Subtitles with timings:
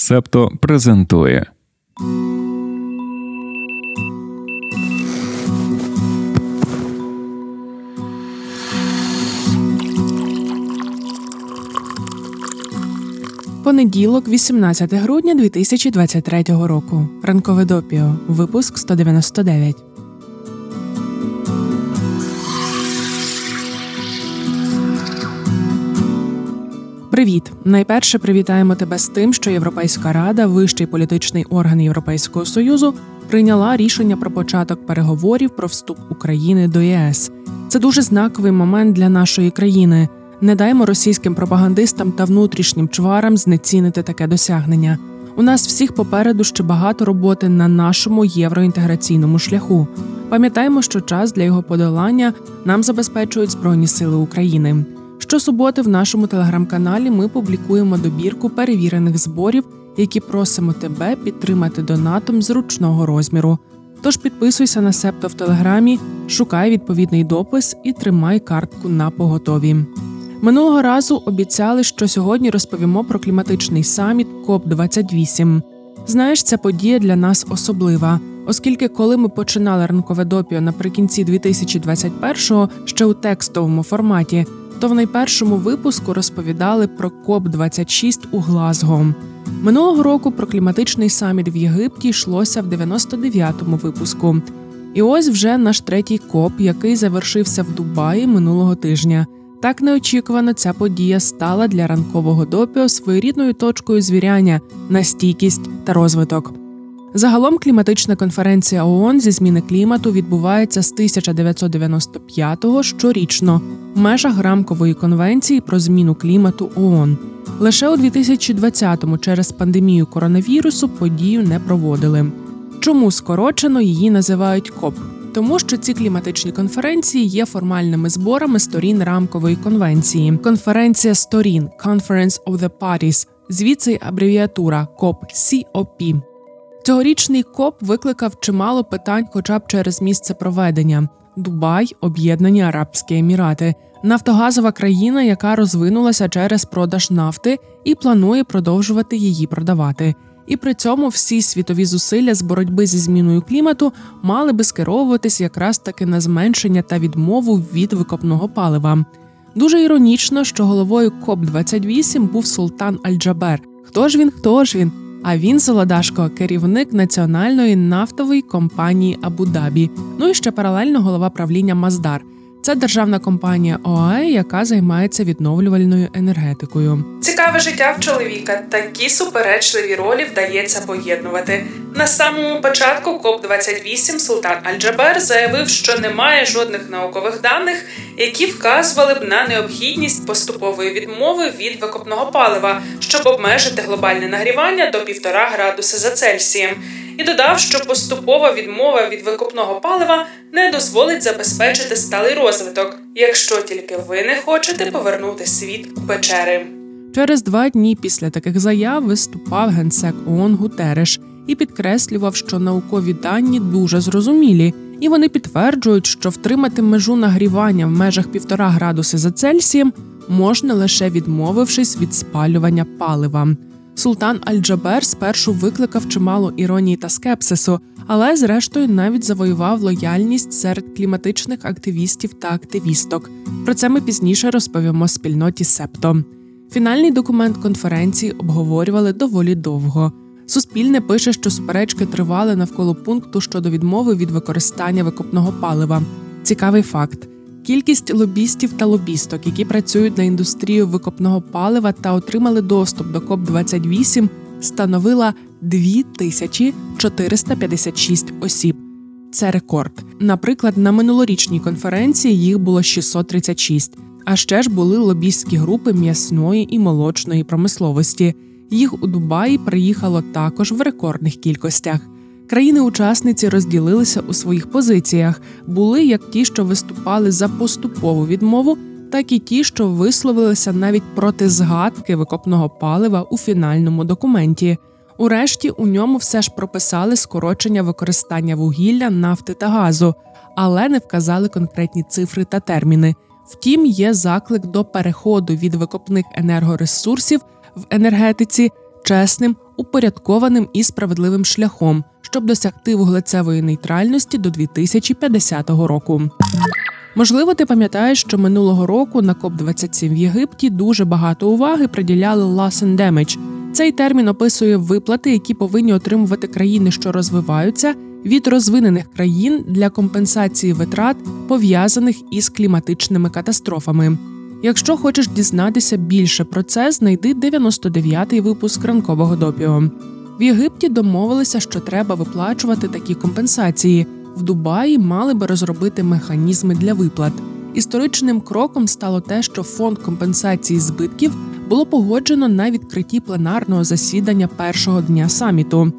[0.00, 1.46] Септо презентує.
[13.64, 17.08] Понеділок, 18 грудня 2023 року.
[17.22, 18.14] Ранкове допіо.
[18.28, 19.87] Випуск 199.
[27.18, 27.52] Привіт!
[27.64, 32.94] Найперше привітаємо тебе з тим, що Європейська рада, вищий політичний орган Європейського союзу,
[33.28, 37.30] прийняла рішення про початок переговорів про вступ України до ЄС.
[37.68, 40.08] Це дуже знаковий момент для нашої країни.
[40.40, 44.98] Не даймо російським пропагандистам та внутрішнім чварам знецінити таке досягнення.
[45.36, 49.88] У нас всіх попереду ще багато роботи на нашому євроінтеграційному шляху.
[50.28, 52.32] Пам'ятаємо, що час для його подолання
[52.64, 54.84] нам забезпечують Збройні Сили України.
[55.28, 59.64] Щосуботи в нашому телеграм-каналі ми публікуємо добірку перевірених зборів,
[59.96, 63.58] які просимо тебе підтримати донатом зручного розміру.
[64.02, 65.98] Тож підписуйся на Септо в телеграмі,
[66.28, 69.76] шукай відповідний допис і тримай картку на поготові.
[70.42, 75.62] Минулого разу обіцяли, що сьогодні розповімо про кліматичний саміт КОП 28
[76.06, 83.04] Знаєш, ця подія для нас особлива, оскільки коли ми починали ранкове допіо наприкінці 2021-го ще
[83.04, 84.46] у текстовому форматі,
[84.80, 89.14] то в найпершому випуску розповідали про КОП 26 у Глазго.
[89.62, 94.36] Минулого року про кліматичний саміт в Єгипті йшлося в 99-му випуску.
[94.94, 99.26] І ось вже наш третій коп, який завершився в Дубаї минулого тижня.
[99.62, 106.67] Так неочікувано ця подія стала для ранкового допіо своєрідною точкою звіряння на стійкість та розвиток.
[107.18, 113.60] Загалом кліматична конференція ООН зі зміни клімату відбувається з 1995-го щорічно
[113.94, 117.18] в межах рамкової конвенції про зміну клімату ООН.
[117.58, 122.32] Лише у 2020-му через пандемію коронавірусу подію не проводили.
[122.80, 124.94] Чому скорочено її називають КОП?
[125.34, 130.36] Тому що ці кліматичні конференції є формальними зборами сторін рамкової конвенції.
[130.36, 136.27] Конференція сторін Conference of the Parties, звідси абревіатура КОП COP.
[136.88, 144.72] Цьогорічний КОП викликав чимало питань, хоча б через місце проведення: Дубай, Об'єднані Арабські Емірати, нафтогазова
[144.72, 150.14] країна, яка розвинулася через продаж нафти і планує продовжувати її продавати.
[150.46, 155.78] І при цьому всі світові зусилля з боротьби зі зміною клімату мали би скеровуватись якраз
[155.78, 159.04] таки на зменшення та відмову від викопного палива.
[159.54, 163.58] Дуже іронічно, що головою КОП 28 був Султан Аль-Джабер.
[163.84, 164.30] Хто ж він?
[164.30, 165.07] Хто ж він?
[165.22, 172.24] А він Солодашко, керівник національної нафтової компанії Абу-Дабі, ну і ще паралельно голова правління Маздар.
[172.68, 177.04] Це державна компанія ОАЕ, яка займається відновлювальною енергетикою.
[177.22, 178.62] Цікаве життя в чоловіка.
[178.70, 181.66] Такі суперечливі ролі вдається поєднувати.
[181.94, 187.84] На самому початку КОП 28 Султан Аль-Джабер заявив, що немає жодних наукових даних,
[188.16, 194.98] які вказували б на необхідність поступової відмови від викопного палива, щоб обмежити глобальне нагрівання до
[194.98, 196.70] 1,5 градуса за Цельсієм
[197.18, 203.96] і додав, що поступова відмова від викопного палива не дозволить забезпечити сталий розвиток, якщо тільки
[204.08, 206.66] ви не хочете повернути світ у печери.
[207.14, 213.60] Через два дні після таких заяв виступав генсек ООН Гутереш і підкреслював, що наукові дані
[213.60, 219.92] дуже зрозумілі, і вони підтверджують, що втримати межу нагрівання в межах півтора градуси за Цельсієм
[220.28, 223.48] можна лише відмовившись від спалювання палива.
[223.98, 231.64] Султан Аль-Джабер спершу викликав чимало іронії та скепсису, але зрештою навіть завоював лояльність серед кліматичних
[231.64, 233.30] активістів та активісток.
[233.64, 236.22] Про це ми пізніше розповімо спільноті Септо.
[236.70, 240.12] Фінальний документ конференції обговорювали доволі довго.
[240.46, 246.02] Суспільне пише, що суперечки тривали навколо пункту щодо відмови від використання викопного палива.
[246.42, 247.28] Цікавий факт.
[247.68, 253.40] Кількість лобістів та лобісток, які працюють на індустрію викопного палива та отримали доступ до КОП
[253.40, 254.28] 28
[254.60, 258.76] становила 2456 осіб.
[259.32, 260.04] Це рекорд.
[260.20, 263.98] Наприклад, на минулорічній конференції їх було 636.
[264.24, 268.34] А ще ж були лобістські групи м'ясної і молочної промисловості.
[268.70, 272.00] Їх у Дубаї приїхало також в рекордних кількостях.
[272.48, 278.78] Країни-учасниці розділилися у своїх позиціях, були як ті, що виступали за поступову відмову,
[279.12, 284.78] так і ті, що висловилися навіть проти згадки викопного палива у фінальному документі.
[285.18, 290.14] Урешті у ньому все ж прописали скорочення використання вугілля, нафти та газу,
[290.56, 293.14] але не вказали конкретні цифри та терміни.
[293.46, 297.40] Втім, є заклик до переходу від викопних енергоресурсів
[297.76, 298.70] в енергетиці
[299.04, 306.22] чесним упорядкованим і справедливим шляхом, щоб досягти вуглецевої нейтральності до 2050 року.
[307.16, 312.44] Можливо, ти пам'ятаєш, що минулого року на КОП 27 в Єгипті дуже багато уваги приділяли
[312.44, 313.38] loss and damage.
[313.72, 317.94] Цей термін описує виплати, які повинні отримувати країни, що розвиваються,
[318.24, 321.16] від розвинених країн для компенсації витрат,
[321.48, 324.18] пов'язаних із кліматичними катастрофами.
[324.62, 329.82] Якщо хочеш дізнатися більше про це, знайди 99-й випуск ранкового допіо.
[330.38, 334.06] В Єгипті домовилися, що треба виплачувати такі компенсації.
[334.36, 337.32] В Дубаї мали би розробити механізми для виплат.
[337.74, 341.36] Історичним кроком стало те, що фонд компенсації збитків
[341.68, 345.92] було погоджено на відкритті пленарного засідання першого дня саміту.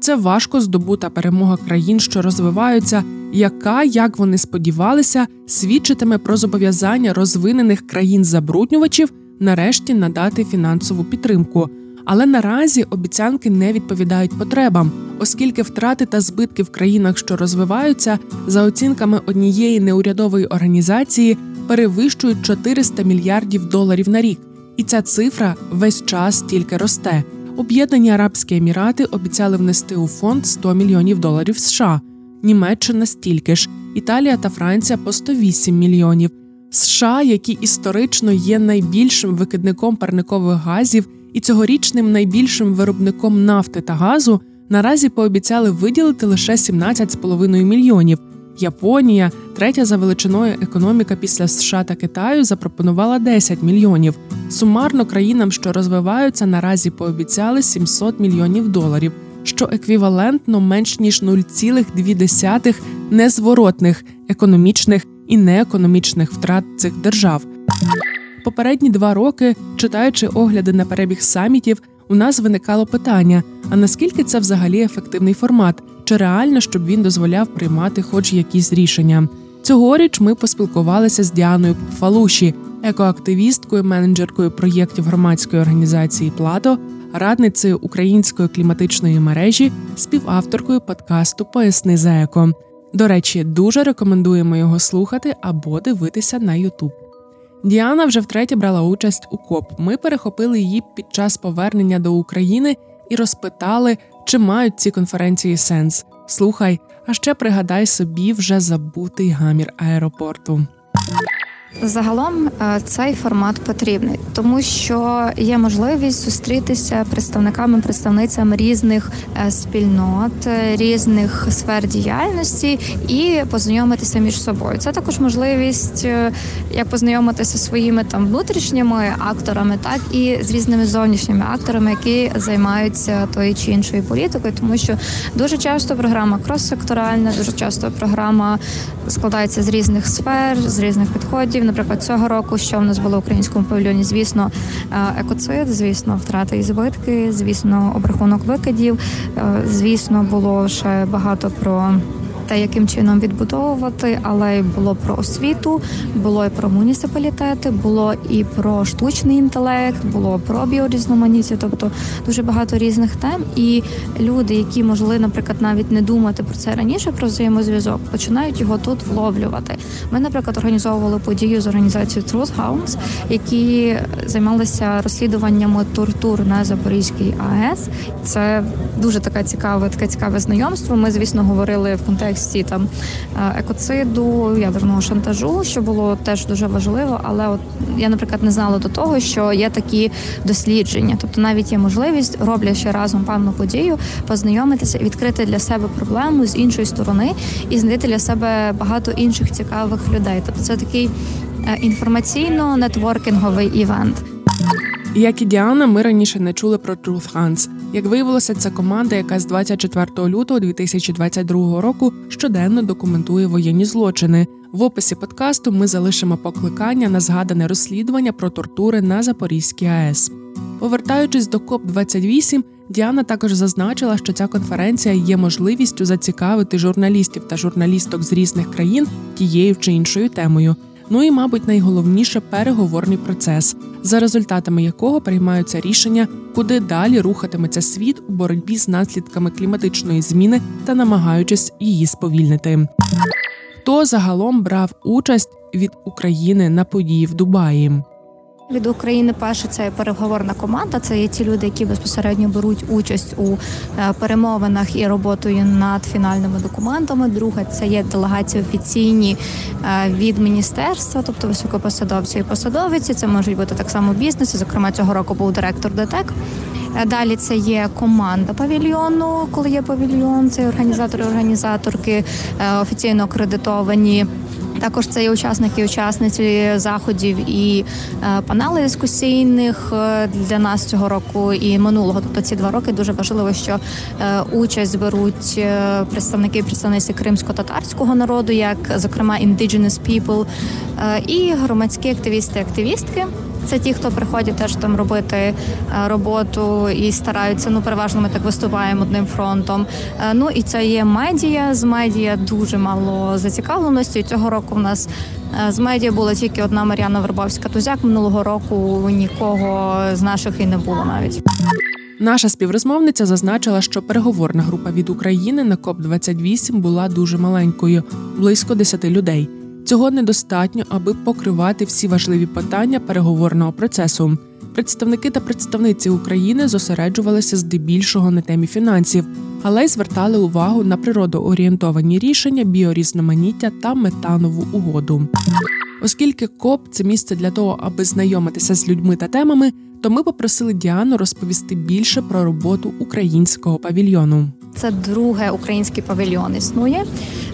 [0.00, 7.86] Це важко здобута перемога країн, що розвиваються, яка, як вони сподівалися, свідчитиме про зобов'язання розвинених
[7.86, 11.70] країн-забруднювачів нарешті надати фінансову підтримку.
[12.04, 18.62] Але наразі обіцянки не відповідають потребам, оскільки втрати та збитки в країнах, що розвиваються, за
[18.62, 24.38] оцінками однієї неурядової організації, перевищують 400 мільярдів доларів на рік,
[24.76, 27.24] і ця цифра весь час тільки росте.
[27.56, 32.00] Об'єднані Арабські Емірати обіцяли внести у фонд 100 мільйонів доларів США,
[32.42, 36.30] Німеччина стільки ж, Італія та Франція по 108 мільйонів.
[36.70, 44.40] США, які історично є найбільшим викидником парникових газів і цьогорічним найбільшим виробником нафти та газу,
[44.68, 48.18] наразі пообіцяли виділити лише 17,5 мільйонів.
[48.58, 54.14] Японія, третя за величиною економіка після США та Китаю, запропонувала 10 мільйонів.
[54.50, 62.74] Сумарно країнам, що розвиваються, наразі пообіцяли 700 мільйонів доларів, що еквівалентно менш ніж 0,2
[63.10, 67.46] незворотних економічних і неекономічних втрат цих держав.
[68.44, 74.38] Попередні два роки, читаючи огляди на перебіг самітів, у нас виникало питання: а наскільки це
[74.38, 75.82] взагалі ефективний формат?
[76.04, 79.28] Чи реально, щоб він дозволяв приймати хоч якісь рішення?
[79.62, 86.78] Цьогоріч ми поспілкувалися з Діаною Фалуші, екоактивісткою, менеджеркою проєктів громадської організації Плато,
[87.12, 92.52] радницею української кліматичної мережі, співавторкою подкасту Поясни за еко.
[92.92, 96.92] До речі, дуже рекомендуємо його слухати або дивитися на Ютуб.
[97.64, 99.72] Діана вже втретє брала участь у КОП.
[99.78, 102.76] Ми перехопили її під час повернення до України
[103.10, 106.06] і розпитали, чи мають ці конференції сенс.
[106.26, 110.66] Слухай, а ще пригадай собі вже забутий гамір аеропорту.
[111.82, 119.10] Загалом е, цей формат потрібний, тому що є можливість зустрітися представниками представницями різних
[119.46, 120.32] е, спільнот,
[120.74, 122.78] різних сфер діяльності
[123.08, 124.78] і познайомитися між собою.
[124.78, 126.32] Це також можливість е,
[126.72, 133.54] як познайомитися своїми там внутрішніми акторами, так і з різними зовнішніми акторами, які займаються тою
[133.54, 134.98] чи іншою політикою, тому що
[135.34, 138.58] дуже часто програма крос-секторальна, дуже часто програма
[139.08, 143.18] складається з різних сфер, з різних підходів наприклад, цього року, що в нас було в
[143.18, 144.50] українському павільйоні, звісно,
[144.92, 148.98] е, екоцид, звісно, втрати і збитки, звісно, обрахунок викидів.
[149.36, 151.94] Е, звісно, було ще багато про
[152.46, 155.80] те, яким чином відбудовувати, але й було про освіту,
[156.14, 161.90] було і про муніципалітети, було і про штучний інтелект, було про біорізноманіття, тобто
[162.26, 163.44] дуже багато різних тем.
[163.56, 163.82] І
[164.20, 169.06] люди, які могли, наприклад, навіть не думати про це раніше, про взаємозв'язок, починають його тут
[169.06, 169.76] вловлювати.
[170.10, 172.96] Ми, наприклад, організовували подію з організацією Truth Hounds,
[173.30, 173.96] які
[174.26, 177.88] займалися розслідуваннями тортур на Запорізькій АЕС.
[178.24, 178.64] Це
[178.98, 180.96] дуже така цікаве, таке цікаве знайомство.
[180.96, 182.88] Ми, звісно, говорили в контексті контексті там
[183.36, 187.20] е, екоциду, ядерного шантажу, що було теж дуже важливо.
[187.22, 187.60] Але от
[187.98, 190.10] я, наприклад, не знала до того, що є такі
[190.44, 196.56] дослідження, тобто навіть є можливість, роблячи разом певну подію, познайомитися відкрити для себе проблему з
[196.56, 197.32] іншої сторони
[197.70, 200.42] і знайти для себе багато інших цікавих людей.
[200.46, 201.10] Тобто, це такий
[201.66, 204.22] е, інформаційно-нетворкінговий івент.
[205.14, 207.68] Як і Діана, ми раніше не чули про Truth Hunts.
[207.94, 214.46] Як виявилося, це команда, яка з 24 лютого 2022 року щоденно документує воєнні злочини.
[214.72, 220.32] В описі подкасту ми залишимо покликання на згадане розслідування про тортури на Запорізькій АЕС.
[220.78, 227.56] Повертаючись до КОП 28 Діана також зазначила, що ця конференція є можливістю зацікавити журналістів та
[227.56, 230.76] журналісток з різних країн тією чи іншою темою.
[231.10, 238.22] Ну і, мабуть, найголовніше переговорний процес, за результатами якого приймаються рішення, куди далі рухатиметься світ
[238.28, 242.88] у боротьбі з наслідками кліматичної зміни та намагаючись її сповільнити.
[243.80, 248.02] Хто загалом брав участь від України на події в Дубаї?
[248.70, 251.00] Від України перше це переговорна команда.
[251.00, 253.56] Це є ті люди, які безпосередньо беруть участь у
[253.98, 257.28] е, перемовинах і роботою над фінальними документами.
[257.28, 259.36] Друге, це є делегації офіційні
[259.84, 263.14] е, від міністерства, тобто високопосадовці і посадовиці.
[263.14, 264.58] Це можуть бути так само бізнеси.
[264.58, 266.32] Зокрема, цього року був директор ДТЕК.
[267.02, 272.24] Е, далі це є команда павільйону, коли є павільйон, це організатори, організаторки
[272.80, 274.26] офіційно акредитовані.
[274.84, 277.84] Також це є учасники, і учасниці заходів і
[278.22, 282.20] е, панелей дискусійних е, для нас цього року і минулого.
[282.20, 283.78] Тобто ці два роки дуже важливо, що
[284.20, 285.60] е, участь беруть
[286.10, 290.46] представники і представниці кримсько-татарського народу, як зокрема Indigenous People,
[291.26, 293.26] і громадські активісти, активістки.
[293.66, 295.54] Це ті, хто приходять теж там робити е,
[296.08, 297.70] роботу і стараються.
[297.70, 299.86] Ну, переважно ми так виступаємо одним фронтом.
[300.30, 301.74] Е, ну і це є медіа.
[301.74, 304.22] З медіа дуже мало зацікавленості.
[304.22, 305.08] Цього року в нас
[305.68, 307.68] е, з медіа була тільки одна Мар'яна Вербовська.
[307.68, 311.42] Тузяк минулого року нікого з наших і не було навіть.
[312.20, 318.02] Наша співрозмовниця зазначила, що переговорна група від України на КОП 28 була дуже маленькою
[318.36, 319.63] близько 10 людей.
[319.94, 324.38] Цього недостатньо, аби покривати всі важливі питання переговорного процесу.
[324.74, 329.26] Представники та представниці України зосереджувалися здебільшого на темі фінансів,
[329.62, 335.28] але й звертали увагу на природоорієнтовані рішення, біорізноманіття та метанову угоду.
[336.02, 339.72] Оскільки КОП це місце для того, аби знайомитися з людьми та темами,
[340.02, 344.48] то ми попросили Діану розповісти більше про роботу українського павільйону.
[344.76, 347.04] Це друге український павільйон існує.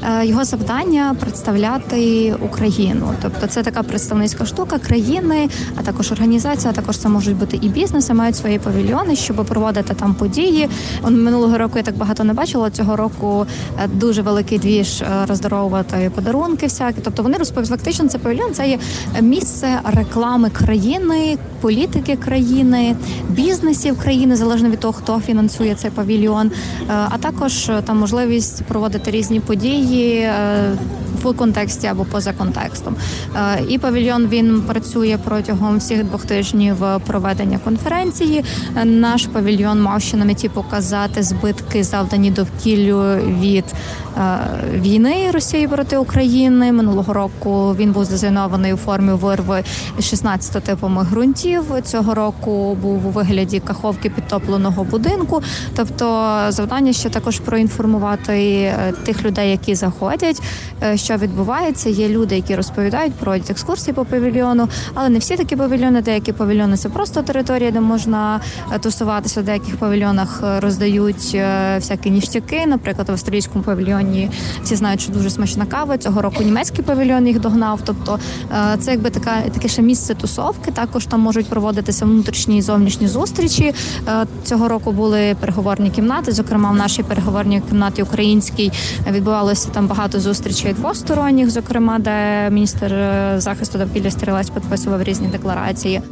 [0.05, 6.71] Е, його завдання представляти Україну, тобто це така представницька штука країни, а також організація.
[6.71, 10.69] а Також це можуть бути і бізнеси, мають свої павільйони, щоб проводити там події.
[11.03, 12.71] Он минулого року я так багато не бачила.
[12.71, 13.47] Цього року
[13.79, 16.67] е, дуже великий двіж е, роздаровувати подарунки.
[16.67, 18.55] Всякі, тобто вони розповідають, фактично це павільйон.
[18.55, 18.79] Це є
[19.21, 22.97] місце реклами країни, політики країни,
[23.29, 26.51] бізнесів країни залежно від того, хто фінансує цей павільйон
[26.89, 30.31] а також там можливість проводити різні події ये
[31.23, 32.97] в контексті або поза контекстом.
[33.37, 36.77] Е, і павільйон він працює протягом всіх двох тижнів
[37.07, 38.45] проведення конференції.
[38.85, 43.03] Наш павільйон мав ще на меті показати збитки, завдані довкіллю
[43.41, 43.65] від
[44.75, 46.73] війни Росії проти України.
[46.73, 49.63] Минулого року він був дизайнований у формі вирви
[50.01, 51.65] 16 типами ґрунтів.
[51.85, 55.43] Цього року був у вигляді каховки підтопленого будинку.
[55.77, 60.43] Тобто завдання ще також проінформувати е, тих людей, які заходять,
[60.83, 61.89] е, що відбувається.
[61.89, 66.03] Є люди, які розповідають, проводять екскурсії по павільйону, але не всі такі павільйони.
[66.03, 68.41] Деякі павільйони це просто територія, де можна
[68.73, 69.41] е, тусуватися.
[69.41, 71.37] В деяких павільйонах роздають
[71.77, 72.67] всякі ніштяки.
[72.67, 74.31] Наприклад, в австралійському павільйоні
[74.63, 75.99] всі знають, що дуже смачна кава.
[75.99, 77.81] Цього року німецький павільйон їх догнав.
[77.85, 78.19] Тобто
[78.79, 80.71] це якби така таке ще місце тусовки.
[80.71, 83.75] Також там можуть проводитися внутрішні і зовнішні зустрічі.
[84.45, 88.73] Цього року були переговорні кімнати, зокрема в нашій переговорній кімнаті українській
[89.11, 96.03] відбувалося там багато зустрічей двосторонніх, зокрема, де міністр е, захисту довкілля Стрілець підписував різні декларації.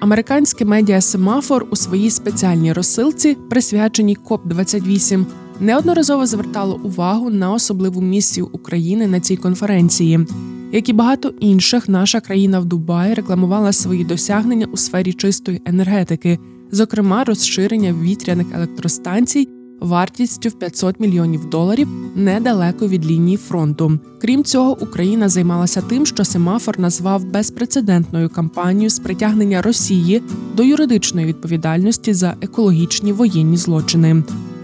[0.00, 5.26] Американське медіа Семафор у своїй спеціальній розсилці, присвяченій КОП 28
[5.60, 10.26] неодноразово звертало увагу на особливу місію України на цій конференції.
[10.72, 16.38] Як і багато інших, наша країна в Дубаї рекламувала свої досягнення у сфері чистої енергетики,
[16.70, 19.48] зокрема розширення вітряних електростанцій
[19.80, 23.98] вартістю в 500 мільйонів доларів недалеко від лінії фронту.
[24.20, 30.22] Крім цього, Україна займалася тим, що семафор назвав безпрецедентною кампанією з притягнення Росії
[30.54, 34.22] до юридичної відповідальності за екологічні воєнні злочини.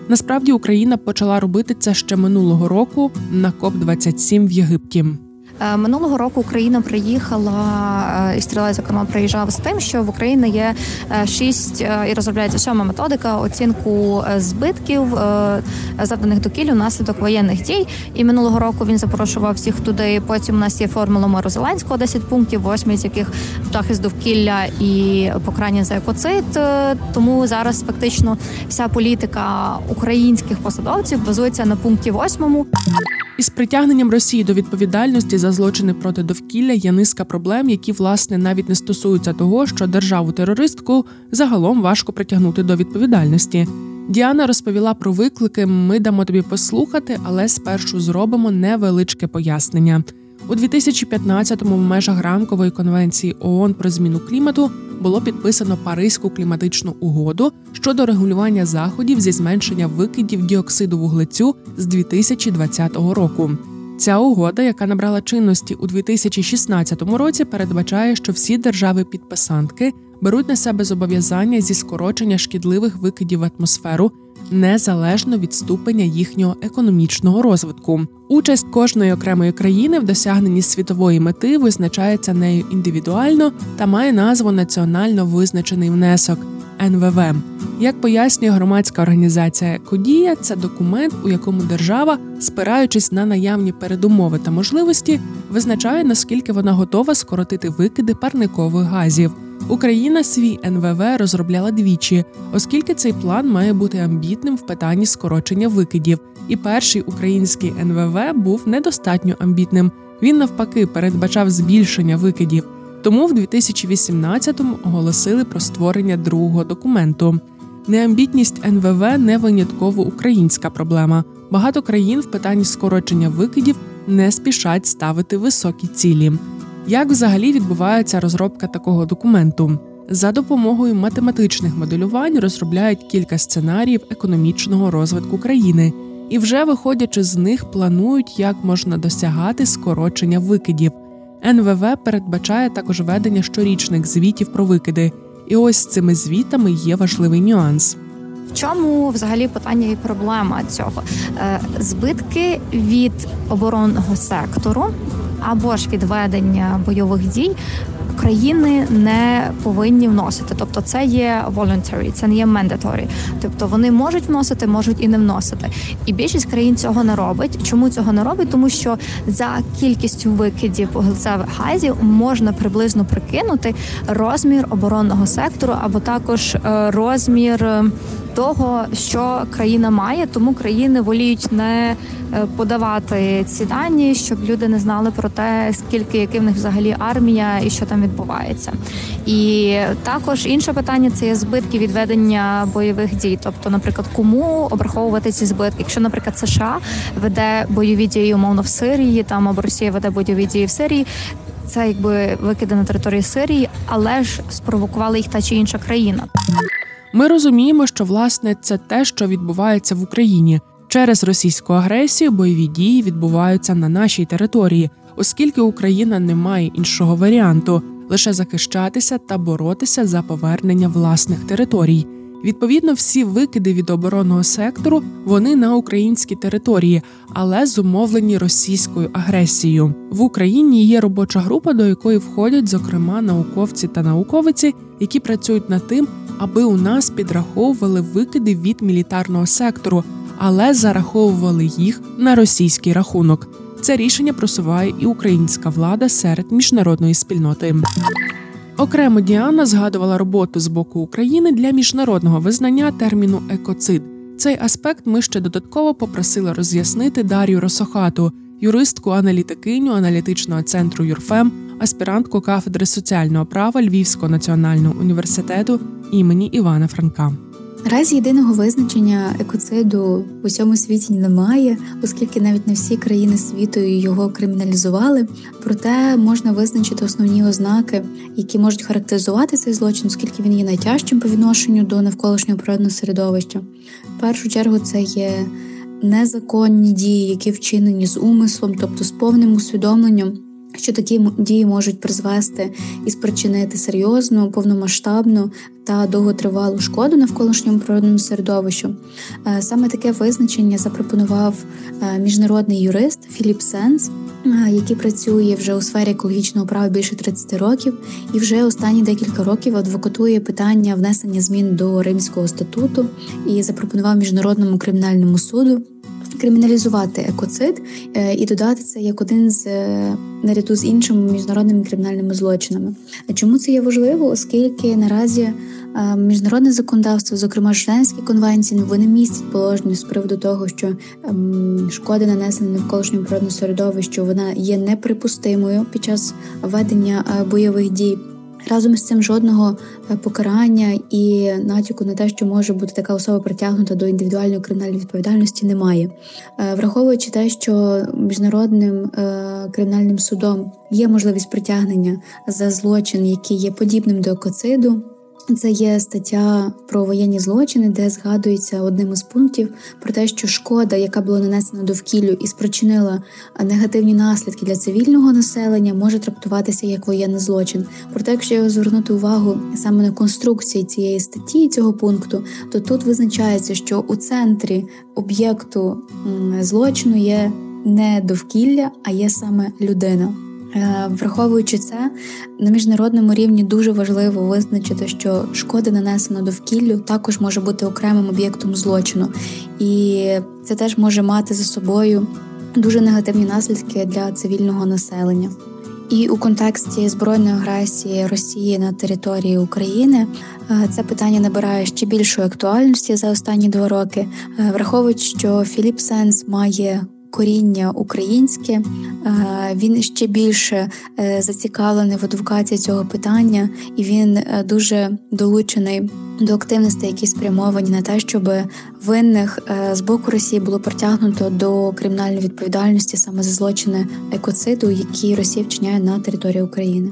[0.09, 5.05] Насправді Україна почала робити це ще минулого року на КОП 27 в Єгипті.
[5.63, 10.51] Е, минулого року Україна приїхала е, і стріла, зокрема, приїжджав з тим, що в Україні
[10.51, 10.75] є
[11.23, 15.03] е, шість і розробляється сьома методика оцінку збитків
[16.03, 17.87] завданих докіль внаслідок воєнних дій.
[18.15, 20.23] І минулого року він запрошував всіх туди.
[20.27, 23.33] Потім у нас є формула Миру Зеленського, 10 пунктів, восьмі з яких
[23.73, 26.45] захист довкілля і покарання за екоцид.
[27.15, 28.37] Тому зараз фактично
[28.69, 32.67] вся політика українських посадовців базується на пункті восьмому.
[33.43, 38.69] Із притягненням Росії до відповідальності за злочини проти довкілля є низка проблем, які власне навіть
[38.69, 43.69] не стосуються того, що державу-терористку загалом важко притягнути до відповідальності.
[44.09, 45.67] Діана розповіла про виклики.
[45.67, 50.05] Ми дамо тобі послухати, але спершу зробимо невеличке пояснення.
[50.49, 54.71] У 2015-му в межах рамкової конвенції ООН про зміну клімату
[55.01, 62.97] було підписано Паризьку кліматичну угоду щодо регулювання заходів зі зменшення викидів діоксиду вуглецю з 2020
[62.97, 63.51] року.
[63.99, 70.85] Ця угода, яка набрала чинності у 2016 році, передбачає, що всі держави-підписантки беруть на себе
[70.85, 74.13] зобов'язання зі скорочення шкідливих викидів в атмосферу
[74.53, 78.01] незалежно від ступеня їхнього економічного розвитку.
[78.29, 85.27] Участь кожної окремої країни в досягненні світової мети визначається нею індивідуально та має назву національно
[85.27, 86.39] визначений внесок.
[86.83, 87.35] НВВ.
[87.81, 94.51] Як пояснює громадська організація Кодія, це документ, у якому держава, спираючись на наявні передумови та
[94.51, 99.33] можливості, визначає наскільки вона готова скоротити викиди парникових газів.
[99.69, 106.19] Україна свій НВВ розробляла двічі, оскільки цей план має бути амбітним в питанні скорочення викидів.
[106.49, 109.91] І перший український НВВ був недостатньо амбітним.
[110.23, 112.65] Він навпаки передбачав збільшення викидів.
[113.03, 117.41] Тому в 2018-му оголосили про створення другого документу.
[117.87, 121.25] Неамбітність НВВ не винятково українська проблема.
[121.51, 123.77] Багато країн в питанні скорочення викидів
[124.07, 126.33] не спішать ставити високі цілі.
[126.87, 129.79] Як взагалі відбувається розробка такого документу?
[130.11, 135.93] За допомогою математичних моделювань розробляють кілька сценаріїв економічного розвитку країни,
[136.31, 140.93] і вже виходячи з них, планують, як можна досягати скорочення викидів.
[141.47, 145.13] НВВ передбачає також ведення щорічних звітів про викиди,
[145.49, 147.97] і ось цими звітами є важливий нюанс.
[148.51, 151.03] В чому взагалі питання і проблема цього?
[151.39, 153.13] Е, збитки від
[153.49, 154.85] оборонного сектору
[155.49, 157.57] або ж від ведення бойових дій
[158.23, 160.55] країни не повинні вносити.
[160.59, 163.07] Тобто, це є voluntary, це не є mandatory.
[163.43, 165.71] Тобто вони можуть вносити, можуть і не вносити.
[166.07, 167.59] І більшість країн цього не робить.
[167.63, 168.51] Чому цього не робить?
[168.51, 169.49] Тому що за
[169.81, 173.75] кількістю викидів глицевих газів можна приблизно прикинути
[174.09, 177.67] розмір оборонного сектору або також е, розмір.
[178.35, 181.97] Того, що країна має, тому країни воліють не
[182.35, 186.97] е, подавати ці дані, щоб люди не знали про те, скільки яка в них взагалі
[186.99, 188.73] армія і що там відбувається.
[189.27, 193.39] І також інше питання це є збитки відведення бойових дій.
[193.43, 195.77] Тобто, наприклад, кому обраховувати ці збитки?
[195.79, 196.79] Якщо, наприклад, США
[197.23, 201.07] веде бойові дії умовно в Сирії, там або Росія веде бойові дії в Сирії.
[201.67, 206.25] Це якби викиди на території Сирії, але ж спровокувала їх та чи інша країна.
[207.15, 210.61] Ми розуміємо, що власне це те, що відбувається в Україні.
[210.89, 217.83] Через російську агресію бойові дії відбуваються на нашій території, оскільки Україна не має іншого варіанту
[218.11, 222.07] лише захищатися та боротися за повернення власних територій.
[222.45, 229.95] Відповідно, всі викиди від оборонного сектору вони на українській території, але зумовлені російською агресією.
[230.11, 235.87] В Україні є робоча група, до якої входять, зокрема, науковці та науковиці, які працюють над
[235.87, 240.05] тим, аби у нас підраховували викиди від мілітарного сектору,
[240.39, 243.49] але зараховували їх на російський рахунок.
[243.81, 247.75] Це рішення просуває і українська влада серед міжнародної спільноти.
[248.77, 254.03] Окремо Діана згадувала роботу з боку України для міжнародного визнання терміну екоцид.
[254.37, 262.41] Цей аспект ми ще додатково попросили роз'яснити Дар'ю Росохату, юристку аналітикиню аналітичного центру ЮРФЕМ, аспірантку
[262.41, 265.81] кафедри соціального права Львівського національного університету
[266.13, 267.33] імені Івана Франка.
[267.85, 274.31] Наразі єдиного визначення екоциду в усьому світі немає, оскільки навіть не всі країни світу його
[274.31, 275.29] криміналізували.
[275.63, 278.03] Проте можна визначити основні ознаки,
[278.37, 283.59] які можуть характеризувати цей злочин, оскільки він є найтяжчим по відношенню до навколишнього природного середовища.
[284.19, 285.33] В першу чергу це є
[286.03, 292.73] незаконні дії, які вчинені з умислом, тобто з повним усвідомленням що такі дії можуть призвести
[293.07, 295.51] і спричинити серйозну, повномасштабну
[295.85, 298.95] та довготривалу шкоду навколишньому природному середовищу.
[299.47, 301.55] Е, саме таке визначення запропонував
[302.03, 304.11] е, міжнародний юрист Філіп Сенс.
[304.47, 307.99] Е, який працює вже у сфері екологічного права більше 30 років,
[308.35, 313.07] і вже останні декілька років адвокатує питання внесення змін до Римського статуту
[313.47, 315.83] і запропонував міжнародному кримінальному суду
[316.43, 317.83] криміналізувати екоцид
[318.17, 322.95] е, і додати це як один з е, наряду з іншими міжнародними кримінальними злочинами.
[323.35, 324.27] Чому це є важливо?
[324.27, 330.97] Оскільки наразі е, міжнародне законодавство, зокрема Женевські конвенції, вони містять положення з приводу того, що
[331.25, 338.19] ем, шкода нанесена навколишньому природному середовищу, вона є неприпустимою під час ведення бойових дій.
[338.71, 339.77] Разом з цим жодного
[340.11, 345.01] е, покарання і натяку на те, що може бути така особа притягнута до індивідуальної кримінальної
[345.01, 346.11] відповідальності, немає.
[346.59, 353.71] Е, враховуючи те, що міжнародним е, кримінальним судом є можливість притягнення за злочин, який є
[353.71, 355.03] подібним до екоциду,
[355.57, 360.97] Це є стаття про воєнні злочини, де згадується одним із пунктів про те, що шкода,
[360.97, 363.23] яка була нанесена довкіллю і спричинила
[363.65, 367.87] негативні наслідки для цивільного населення, може трактуватися як воєнний злочин.
[368.13, 374.05] Проте, якщо звернути увагу саме на конструкції цієї статті цього пункту, то тут визначається, що
[374.09, 376.03] у центрі об'єкту
[376.61, 377.53] злочину є
[377.85, 380.35] не довкілля, а є саме людина.
[380.77, 382.11] Е, враховуючи це,
[382.61, 388.77] на міжнародному рівні дуже важливо визначити, що шкода нанесена довкіллю також може бути окремим об'єктом
[388.77, 389.29] злочину,
[389.79, 390.25] і
[390.65, 392.27] це теж може мати за собою
[392.77, 395.51] дуже негативні наслідки для цивільного населення.
[396.11, 400.27] І у контексті збройної агресії Росії на території України
[400.71, 406.01] е, це питання набирає ще більшої актуальності за останні два роки, е, враховуючи, що Філіп
[406.01, 408.73] Сенс має коріння українське.
[408.73, 408.83] Е,
[409.75, 416.55] він ще більше е, зацікавлений в адвокації цього питання, і він е, дуже долучений до
[416.55, 418.51] активностей, які спрямовані на те, щоб
[419.07, 419.59] винних
[419.93, 426.01] з боку Росії було притягнуто до кримінальної відповідальності саме за злочини екоциду, які Росія вчиняє
[426.01, 427.11] на території України.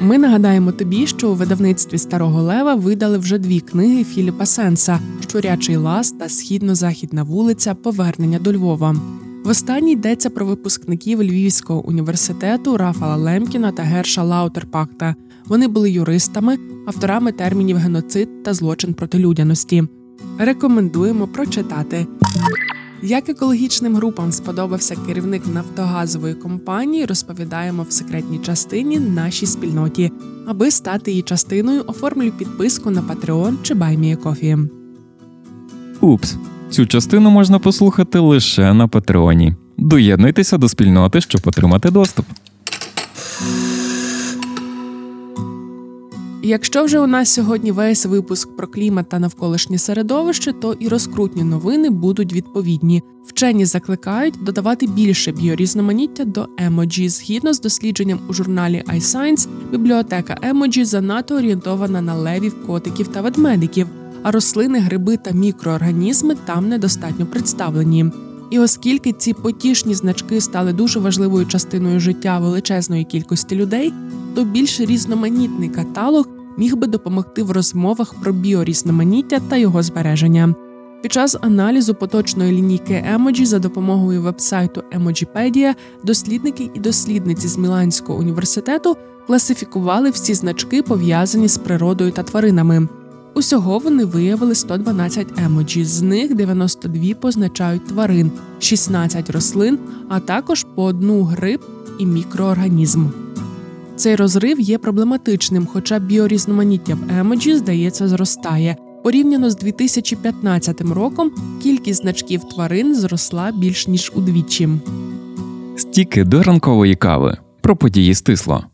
[0.00, 5.76] Ми нагадаємо тобі, що у видавництві Старого Лева видали вже дві книги Філіпа Сенса Щурячий
[5.76, 8.96] лас та Східно-західна вулиця Повернення до Львова.
[9.44, 15.14] В останній йдеться про випускників Львівського університету Рафала Лемкіна та Герша Лаутерпахта.
[15.46, 19.84] Вони були юристами, авторами термінів геноцид та злочин проти людяності.
[20.38, 22.06] Рекомендуємо прочитати.
[23.02, 30.12] Як екологічним групам сподобався керівник нафтогазової компанії, розповідаємо в секретній частині нашій спільноті.
[30.46, 34.68] Аби стати її частиною, оформлюй підписку на Patreon чи BuyMeACoffee.
[36.00, 36.36] Упс.
[36.72, 39.54] Цю частину можна послухати лише на Патреоні.
[39.78, 42.26] Доєднуйтеся до спільноти, щоб отримати доступ.
[46.42, 51.44] Якщо вже у нас сьогодні весь випуск про клімат та навколишнє середовище, то і розкрутні
[51.44, 53.02] новини будуть відповідні.
[53.26, 57.08] Вчені закликають додавати більше біорізноманіття до емоджі.
[57.08, 63.86] Згідно з дослідженням у журналі iScience, бібліотека емоджі занадто орієнтована на левів, котиків та ведмедиків
[64.22, 68.10] а рослини, гриби та мікроорганізми там недостатньо представлені.
[68.50, 73.92] І оскільки ці потішні значки стали дуже важливою частиною життя величезної кількості людей,
[74.34, 80.54] то більш різноманітний каталог міг би допомогти в розмовах про біорізноманіття та його збереження.
[81.02, 88.18] Під час аналізу поточної лінійки емоджі за допомогою вебсайту Емоджіпедія дослідники і дослідниці з Міланського
[88.18, 92.88] університету класифікували всі значки, пов'язані з природою та тваринами.
[93.34, 100.84] Усього вони виявили 112 емоджі, з них 92 позначають тварин, 16 рослин, а також по
[100.84, 101.60] одну гриб
[101.98, 103.06] і мікроорганізм.
[103.96, 108.76] Цей розрив є проблематичним, хоча біорізноманіття в емоджі, здається, зростає.
[109.04, 111.30] Порівняно з 2015 роком
[111.62, 114.68] кількість значків тварин зросла більш ніж удвічі.
[115.76, 118.64] Стіки до ранкової кави про події стисло.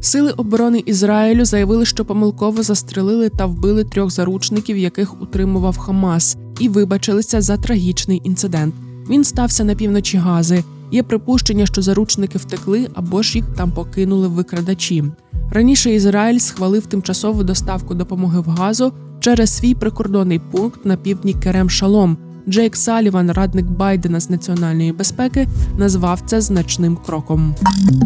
[0.00, 6.68] Сили оборони Ізраїлю заявили, що помилково застрелили та вбили трьох заручників, яких утримував Хамас, і
[6.68, 8.74] вибачилися за трагічний інцидент.
[9.10, 10.64] Він стався на півночі Гази.
[10.92, 15.04] Є припущення, що заручники втекли або ж їх там покинули викрадачі.
[15.50, 21.70] Раніше Ізраїль схвалив тимчасову доставку допомоги в газу через свій прикордонний пункт на півдні Керем
[21.70, 22.18] Шалом.
[22.50, 27.54] Джейк Саліван, радник Байдена з національної безпеки, назвав це значним кроком.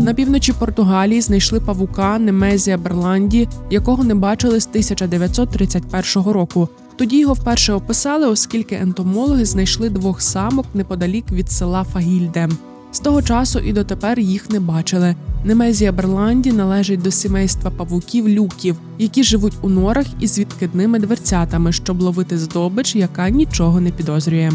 [0.00, 6.68] На півночі Португалії знайшли павука Немезія Берланді, якого не бачили з 1931 року.
[6.96, 12.48] Тоді його вперше описали, оскільки ентомологи знайшли двох самок неподалік від села Фагільде.
[12.94, 15.14] З того часу і дотепер їх не бачили.
[15.44, 22.02] Немезія Берланді належить до сімейства павуків люків, які живуть у норах із відкидними дверцятами, щоб
[22.02, 24.52] ловити здобич, яка нічого не підозрює.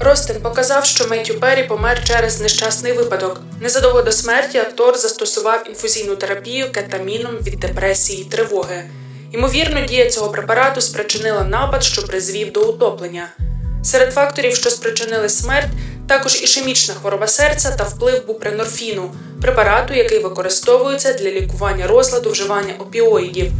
[0.00, 3.40] Ростин показав, що Меттю Перрі помер через нещасний випадок.
[3.60, 8.90] Незадовго до смерті актор застосував інфузійну терапію кетаміном від депресії і тривоги.
[9.32, 13.28] Ймовірно, дія цього препарату спричинила напад, що призвів до утоплення.
[13.82, 15.68] Серед факторів, що спричинили смерть,
[16.06, 19.10] також ішемічна хвороба серця та вплив бупренорфіну,
[19.42, 23.52] препарату, який використовується для лікування розладу вживання опіоїдів.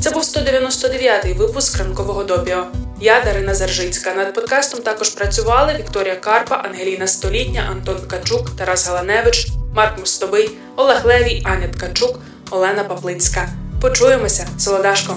[0.00, 2.66] Це був 199-й випуск ранкового допіо.
[3.00, 4.14] Я Дарина Заржицька.
[4.14, 11.06] Над подкастом також працювали Вікторія Карпа, Ангеліна Столітня, Антон Ткачук, Тарас Галаневич, Марк Мустобий, Олег
[11.06, 12.18] Левій, Аня Ткачук,
[12.50, 13.48] Олена Паплицька.
[13.80, 15.16] Почуємося, солодашко!